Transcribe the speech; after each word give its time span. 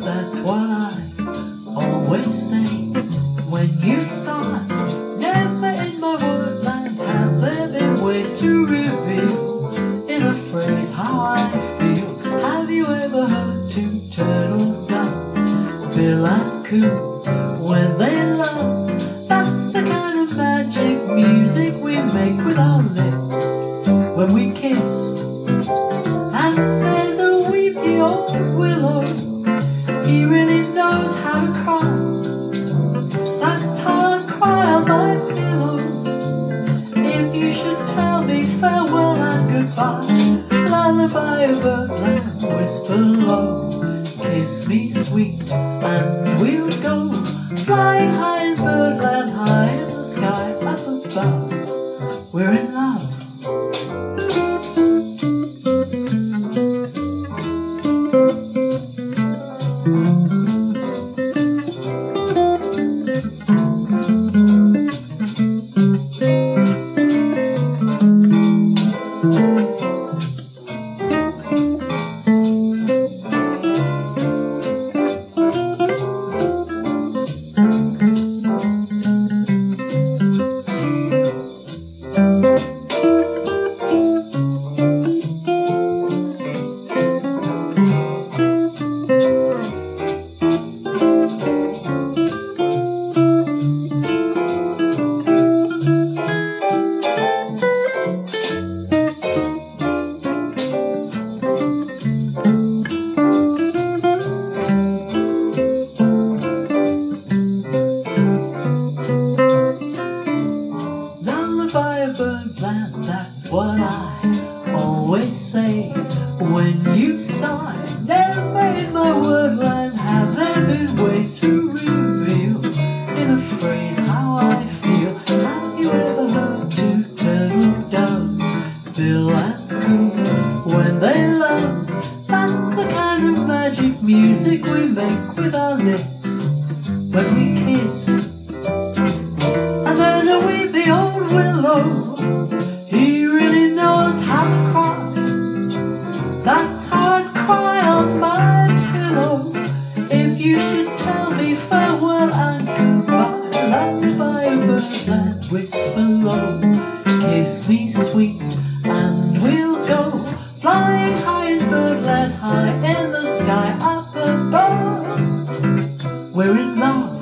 That's 0.00 0.38
why 0.40 0.90
I 0.90 1.74
always 1.76 2.32
say 2.48 2.64
when 3.50 3.78
you 3.80 4.00
saw 4.02 4.58
Never 5.18 5.66
in 5.84 6.00
my 6.00 6.18
whole 6.18 6.62
life 6.62 6.96
have 6.98 7.40
there 7.40 7.68
been 7.68 8.00
ways 8.02 8.38
to 8.40 8.66
reveal 8.66 9.74
in 10.08 10.22
a 10.22 10.34
phrase 10.34 10.90
how 10.90 11.20
I 11.20 11.50
feel. 11.78 12.18
Have 12.40 12.70
you 12.70 12.86
ever 12.86 13.26
heard 13.26 13.70
two 13.70 14.00
turtle 14.10 14.86
doves, 14.86 15.94
feel 15.96 16.18
like 16.18 16.64
Coo, 16.66 17.22
when 17.60 17.98
they 17.98 18.22
love? 18.26 19.28
That's 19.28 19.72
the 19.72 19.82
kind 19.82 20.18
of 20.20 20.36
magic 20.36 21.02
music 21.08 21.74
we 21.82 21.96
make 21.96 22.36
with 22.44 22.58
our 22.58 22.82
lips 22.82 23.40
when 24.16 24.32
we 24.32 24.52
kiss. 24.52 25.18
And 26.42 26.56
there's 26.84 27.18
a 27.18 27.48
weepy 27.50 28.00
old 28.00 28.30
willow. 28.56 29.35
He 30.06 30.24
really 30.24 30.62
knows 30.72 31.12
how 31.16 31.40
to 31.44 31.52
cry. 31.64 31.82
That's 33.40 33.78
how 33.78 34.14
I 34.14 34.22
cry 34.30 34.66
on 34.74 34.86
my 34.86 35.34
pillow. 35.34 35.78
If 36.94 37.34
you 37.34 37.52
should 37.52 37.84
tell 37.88 38.22
me 38.22 38.44
farewell 38.60 39.16
and 39.16 39.50
goodbye, 39.50 40.68
lullaby 40.70 41.42
of 41.46 41.64
a 41.64 41.92
and 42.04 42.56
whisper 42.56 42.96
low. 42.96 44.04
Kiss 44.22 44.68
me 44.68 44.90
sweet 44.90 45.50
and 45.50 46.40
we'll 46.40 46.70
go 46.82 47.12
fly 47.64 48.06
high 48.06 48.44
in 48.44 48.56
birdland, 48.56 49.32
high 49.32 49.70
in 49.70 49.88
the 49.88 50.04
sky 50.04 50.52
up 50.52 50.86
above. 50.86 52.32
We're 52.32 52.52
in 52.52 52.72
love. 52.72 53.15
Always 115.06 115.36
say. 115.36 115.90
When 116.40 116.98
you 116.98 117.20
sigh, 117.20 117.78
never 118.04 118.40
in 118.80 118.92
my 118.92 119.12
wordland 119.12 119.94
have 119.94 120.34
there 120.34 120.66
been 120.66 120.96
ways 120.96 121.38
to 121.38 121.70
reveal 121.70 122.56
in 123.20 123.30
a 123.38 123.40
phrase 123.60 123.98
how 123.98 124.36
I 124.36 124.66
feel. 124.82 125.14
Have 125.14 125.78
you 125.78 125.90
ever 125.92 126.28
heard 126.28 126.70
two 126.72 127.04
turtle 127.14 127.88
doves, 127.88 128.96
bill 128.96 129.30
and 129.30 129.70
coo, 129.70 130.74
when 130.74 130.98
they 130.98 131.28
love? 131.34 131.86
That's 132.26 132.70
the 132.70 132.86
kind 132.90 133.22
of 133.30 133.46
magic 133.46 134.02
music 134.02 134.64
we 134.64 134.88
make 134.88 135.36
with 135.36 135.54
our 135.54 135.76
lips 135.76 136.15
whisper 155.44 156.00
low, 156.00 156.60
kiss 157.20 157.68
me 157.68 157.88
sweet, 157.88 158.40
and 158.84 159.42
we'll 159.42 159.86
go 159.86 160.10
flying 160.60 161.14
high 161.22 161.52
in 161.52 161.58
birdland 161.70 162.32
high 162.32 162.72
in 162.72 163.12
the 163.12 163.26
sky 163.26 163.76
up 163.80 164.14
above. 164.16 165.20
We're 166.34 166.56
in 166.58 166.80
love. 166.80 167.15